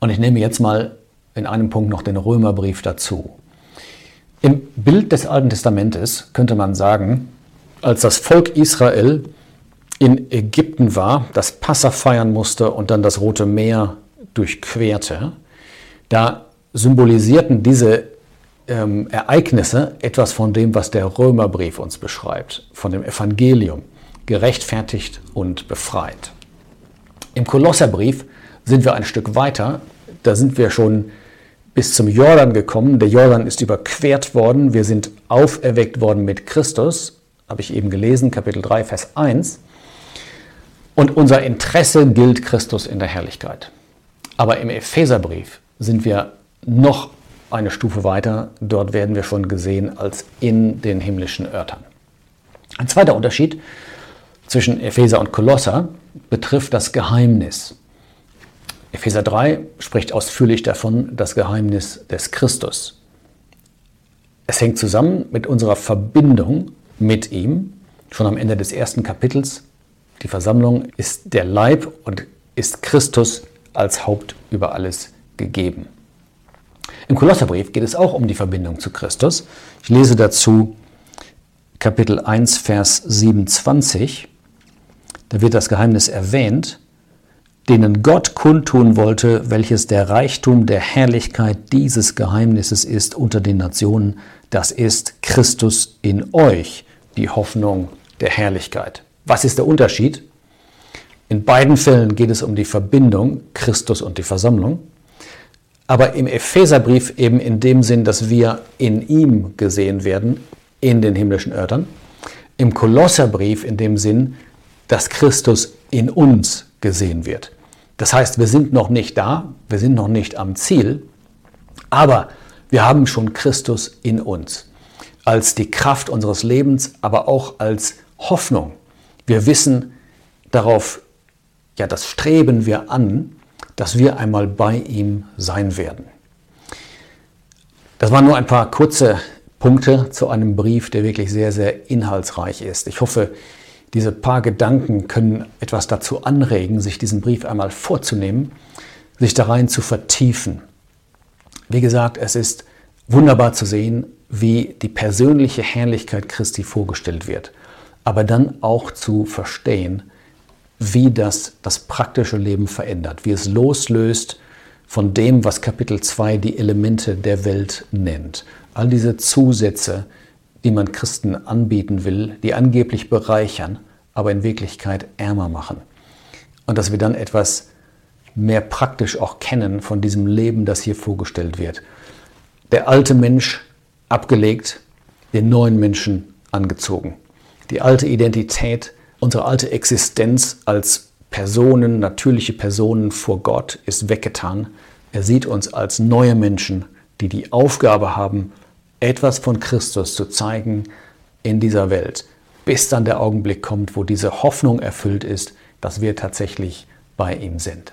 Und 0.00 0.10
ich 0.10 0.18
nehme 0.18 0.40
jetzt 0.40 0.60
mal 0.60 0.96
in 1.34 1.46
einem 1.46 1.70
Punkt 1.70 1.90
noch 1.90 2.02
den 2.02 2.16
Römerbrief 2.16 2.82
dazu. 2.82 3.30
Im 4.42 4.62
Bild 4.76 5.12
des 5.12 5.26
Alten 5.26 5.50
Testamentes 5.50 6.30
könnte 6.32 6.54
man 6.54 6.74
sagen, 6.74 7.28
als 7.82 8.00
das 8.00 8.18
Volk 8.18 8.56
Israel 8.56 9.24
in 9.98 10.30
Ägypten 10.30 10.94
war, 10.94 11.26
das 11.32 11.52
Passa 11.52 11.90
feiern 11.90 12.32
musste 12.32 12.70
und 12.70 12.90
dann 12.90 13.02
das 13.02 13.20
Rote 13.20 13.46
Meer 13.46 13.96
durchquerte, 14.34 15.32
da 16.08 16.46
symbolisierten 16.72 17.62
diese 17.62 18.04
ähm, 18.68 19.08
Ereignisse 19.10 19.94
etwas 20.00 20.32
von 20.32 20.52
dem, 20.52 20.74
was 20.74 20.90
der 20.90 21.18
Römerbrief 21.18 21.78
uns 21.78 21.98
beschreibt, 21.98 22.66
von 22.72 22.92
dem 22.92 23.04
Evangelium, 23.04 23.82
gerechtfertigt 24.26 25.20
und 25.34 25.68
befreit. 25.68 26.32
Im 27.34 27.46
Kolosserbrief 27.46 28.24
sind 28.64 28.84
wir 28.84 28.94
ein 28.94 29.04
Stück 29.04 29.34
weiter, 29.34 29.80
da 30.22 30.34
sind 30.34 30.58
wir 30.58 30.70
schon 30.70 31.10
bis 31.74 31.94
zum 31.94 32.08
Jordan 32.08 32.52
gekommen. 32.52 32.98
Der 32.98 33.08
Jordan 33.08 33.46
ist 33.46 33.60
überquert 33.60 34.34
worden, 34.34 34.72
wir 34.72 34.84
sind 34.84 35.10
auferweckt 35.28 36.00
worden 36.00 36.24
mit 36.24 36.46
Christus, 36.46 37.20
habe 37.48 37.60
ich 37.60 37.74
eben 37.74 37.90
gelesen, 37.90 38.30
Kapitel 38.30 38.62
3, 38.62 38.84
Vers 38.84 39.10
1. 39.14 39.60
Und 40.96 41.16
unser 41.16 41.42
Interesse 41.42 42.06
gilt 42.06 42.42
Christus 42.42 42.86
in 42.86 42.98
der 42.98 43.06
Herrlichkeit. 43.06 43.70
Aber 44.38 44.58
im 44.58 44.70
Epheserbrief 44.70 45.60
sind 45.78 46.04
wir 46.04 46.32
noch 46.64 47.10
eine 47.50 47.70
Stufe 47.70 48.02
weiter. 48.02 48.50
Dort 48.60 48.92
werden 48.94 49.14
wir 49.14 49.22
schon 49.22 49.46
gesehen 49.46 49.98
als 49.98 50.24
in 50.40 50.80
den 50.80 51.00
himmlischen 51.00 51.46
Örtern. 51.46 51.84
Ein 52.78 52.88
zweiter 52.88 53.14
Unterschied 53.14 53.60
zwischen 54.46 54.80
Epheser 54.80 55.20
und 55.20 55.32
Kolosser 55.32 55.90
betrifft 56.30 56.72
das 56.72 56.92
Geheimnis. 56.92 57.76
Epheser 58.92 59.22
3 59.22 59.60
spricht 59.78 60.14
ausführlich 60.14 60.62
davon, 60.62 61.14
das 61.14 61.34
Geheimnis 61.34 62.06
des 62.08 62.30
Christus. 62.30 63.02
Es 64.46 64.62
hängt 64.62 64.78
zusammen 64.78 65.26
mit 65.30 65.46
unserer 65.46 65.76
Verbindung 65.76 66.72
mit 66.98 67.32
ihm. 67.32 67.74
Schon 68.10 68.26
am 68.26 68.38
Ende 68.38 68.56
des 68.56 68.72
ersten 68.72 69.02
Kapitels. 69.02 69.64
Die 70.22 70.28
Versammlung 70.28 70.86
ist 70.96 71.32
der 71.32 71.44
Leib 71.44 71.92
und 72.04 72.26
ist 72.54 72.82
Christus 72.82 73.42
als 73.74 74.06
Haupt 74.06 74.34
über 74.50 74.74
alles 74.74 75.12
gegeben. 75.36 75.86
Im 77.08 77.16
Kolosserbrief 77.16 77.72
geht 77.72 77.82
es 77.82 77.94
auch 77.94 78.14
um 78.14 78.26
die 78.26 78.34
Verbindung 78.34 78.80
zu 78.80 78.90
Christus. 78.90 79.46
Ich 79.82 79.88
lese 79.88 80.16
dazu 80.16 80.76
Kapitel 81.78 82.20
1, 82.20 82.58
Vers 82.58 83.02
27. 83.04 84.28
Da 85.28 85.40
wird 85.40 85.54
das 85.54 85.68
Geheimnis 85.68 86.08
erwähnt, 86.08 86.80
denen 87.68 88.02
Gott 88.02 88.34
kundtun 88.34 88.96
wollte, 88.96 89.50
welches 89.50 89.86
der 89.86 90.08
Reichtum 90.08 90.66
der 90.66 90.80
Herrlichkeit 90.80 91.72
dieses 91.72 92.14
Geheimnisses 92.14 92.84
ist 92.84 93.14
unter 93.14 93.40
den 93.40 93.56
Nationen, 93.56 94.18
das 94.50 94.70
ist 94.70 95.22
Christus 95.22 95.98
in 96.02 96.32
euch, 96.32 96.84
die 97.16 97.28
Hoffnung 97.28 97.88
der 98.20 98.30
Herrlichkeit. 98.30 99.02
Was 99.26 99.44
ist 99.44 99.58
der 99.58 99.66
Unterschied? 99.66 100.22
In 101.28 101.44
beiden 101.44 101.76
Fällen 101.76 102.14
geht 102.14 102.30
es 102.30 102.42
um 102.42 102.54
die 102.54 102.64
Verbindung 102.64 103.42
Christus 103.52 104.00
und 104.00 104.16
die 104.16 104.22
Versammlung 104.22 104.80
aber 105.86 106.14
im 106.14 106.26
Epheserbrief 106.26 107.14
eben 107.16 107.38
in 107.40 107.60
dem 107.60 107.82
Sinn, 107.82 108.04
dass 108.04 108.28
wir 108.28 108.62
in 108.78 109.06
ihm 109.06 109.56
gesehen 109.56 110.04
werden, 110.04 110.40
in 110.80 111.00
den 111.00 111.14
himmlischen 111.14 111.52
Örtern. 111.52 111.86
Im 112.56 112.74
Kolosserbrief 112.74 113.64
in 113.64 113.76
dem 113.76 113.96
Sinn, 113.96 114.34
dass 114.88 115.08
Christus 115.08 115.74
in 115.90 116.10
uns 116.10 116.66
gesehen 116.80 117.26
wird. 117.26 117.52
Das 117.98 118.12
heißt, 118.12 118.38
wir 118.38 118.46
sind 118.46 118.72
noch 118.72 118.88
nicht 118.88 119.16
da, 119.16 119.54
wir 119.68 119.78
sind 119.78 119.94
noch 119.94 120.08
nicht 120.08 120.36
am 120.36 120.56
Ziel, 120.56 121.02
aber 121.90 122.28
wir 122.68 122.84
haben 122.84 123.06
schon 123.06 123.32
Christus 123.32 123.98
in 124.02 124.20
uns. 124.20 124.68
Als 125.24 125.54
die 125.54 125.70
Kraft 125.70 126.08
unseres 126.08 126.42
Lebens, 126.42 126.94
aber 127.00 127.28
auch 127.28 127.54
als 127.58 127.94
Hoffnung. 128.18 128.72
Wir 129.26 129.46
wissen 129.46 129.92
darauf, 130.50 131.02
ja, 131.78 131.86
das 131.86 132.06
streben 132.06 132.66
wir 132.66 132.90
an, 132.90 133.36
dass 133.74 133.98
wir 133.98 134.18
einmal 134.18 134.46
bei 134.46 134.76
ihm 134.76 135.24
sein 135.36 135.76
werden. 135.76 136.06
Das 137.98 138.10
waren 138.10 138.24
nur 138.24 138.36
ein 138.36 138.46
paar 138.46 138.70
kurze 138.70 139.20
Punkte 139.58 140.10
zu 140.10 140.28
einem 140.28 140.54
Brief, 140.56 140.90
der 140.90 141.02
wirklich 141.02 141.30
sehr, 141.30 141.52
sehr 141.52 141.90
inhaltsreich 141.90 142.62
ist. 142.62 142.86
Ich 142.86 143.00
hoffe, 143.00 143.32
diese 143.94 144.12
paar 144.12 144.42
Gedanken 144.42 145.08
können 145.08 145.46
etwas 145.60 145.86
dazu 145.86 146.24
anregen, 146.24 146.80
sich 146.80 146.98
diesen 146.98 147.20
Brief 147.20 147.44
einmal 147.44 147.70
vorzunehmen, 147.70 148.52
sich 149.18 149.32
darein 149.34 149.68
zu 149.68 149.80
vertiefen. 149.80 150.62
Wie 151.68 151.80
gesagt, 151.80 152.18
es 152.18 152.36
ist 152.36 152.64
wunderbar 153.08 153.54
zu 153.54 153.64
sehen, 153.64 154.06
wie 154.28 154.76
die 154.82 154.88
persönliche 154.88 155.62
Herrlichkeit 155.62 156.28
Christi 156.28 156.62
vorgestellt 156.62 157.26
wird, 157.26 157.52
aber 158.06 158.22
dann 158.22 158.62
auch 158.62 158.92
zu 158.92 159.24
verstehen, 159.24 160.04
wie 160.78 161.10
das 161.10 161.54
das 161.62 161.80
praktische 161.80 162.36
Leben 162.36 162.68
verändert, 162.68 163.24
wie 163.24 163.32
es 163.32 163.48
loslöst 163.48 164.38
von 164.86 165.12
dem, 165.12 165.44
was 165.44 165.60
Kapitel 165.60 166.00
2 166.00 166.36
die 166.36 166.56
Elemente 166.56 167.16
der 167.16 167.44
Welt 167.44 167.84
nennt. 167.90 168.44
All 168.74 168.86
diese 168.86 169.16
Zusätze, 169.16 170.06
die 170.62 170.70
man 170.70 170.92
Christen 170.92 171.34
anbieten 171.34 172.04
will, 172.04 172.36
die 172.44 172.54
angeblich 172.54 173.10
bereichern, 173.10 173.80
aber 174.14 174.30
in 174.30 174.44
Wirklichkeit 174.44 175.08
ärmer 175.16 175.48
machen. 175.48 175.78
Und 176.64 176.78
dass 176.78 176.92
wir 176.92 176.98
dann 176.98 177.16
etwas 177.16 177.70
mehr 178.36 178.60
praktisch 178.60 179.20
auch 179.20 179.40
kennen 179.40 179.80
von 179.80 180.00
diesem 180.00 180.28
Leben, 180.28 180.64
das 180.64 180.80
hier 180.80 180.94
vorgestellt 180.94 181.58
wird. 181.58 181.82
Der 182.70 182.88
alte 182.88 183.14
Mensch 183.14 183.64
abgelegt, 184.08 184.80
den 185.32 185.48
neuen 185.48 185.80
Menschen 185.80 186.34
angezogen. 186.52 187.16
Die 187.70 187.80
alte 187.80 188.06
Identität 188.06 188.92
Unsere 189.18 189.46
alte 189.46 189.70
Existenz 189.72 190.58
als 190.66 191.08
Personen, 191.30 191.98
natürliche 191.98 192.52
Personen 192.52 193.10
vor 193.10 193.38
Gott 193.42 193.78
ist 193.86 194.08
weggetan. 194.08 194.68
Er 195.12 195.22
sieht 195.22 195.46
uns 195.46 195.72
als 195.72 195.98
neue 195.98 196.34
Menschen, 196.34 196.84
die 197.20 197.28
die 197.28 197.52
Aufgabe 197.52 198.14
haben, 198.16 198.52
etwas 199.00 199.38
von 199.38 199.58
Christus 199.58 200.14
zu 200.14 200.26
zeigen 200.26 200.84
in 201.42 201.60
dieser 201.60 201.88
Welt, 201.88 202.26
bis 202.66 202.88
dann 202.88 203.04
der 203.04 203.20
Augenblick 203.20 203.62
kommt, 203.62 203.96
wo 203.96 204.04
diese 204.04 204.42
Hoffnung 204.42 204.80
erfüllt 204.80 205.24
ist, 205.24 205.54
dass 205.80 206.00
wir 206.00 206.14
tatsächlich 206.14 206.86
bei 207.16 207.34
ihm 207.34 207.58
sind. 207.58 207.92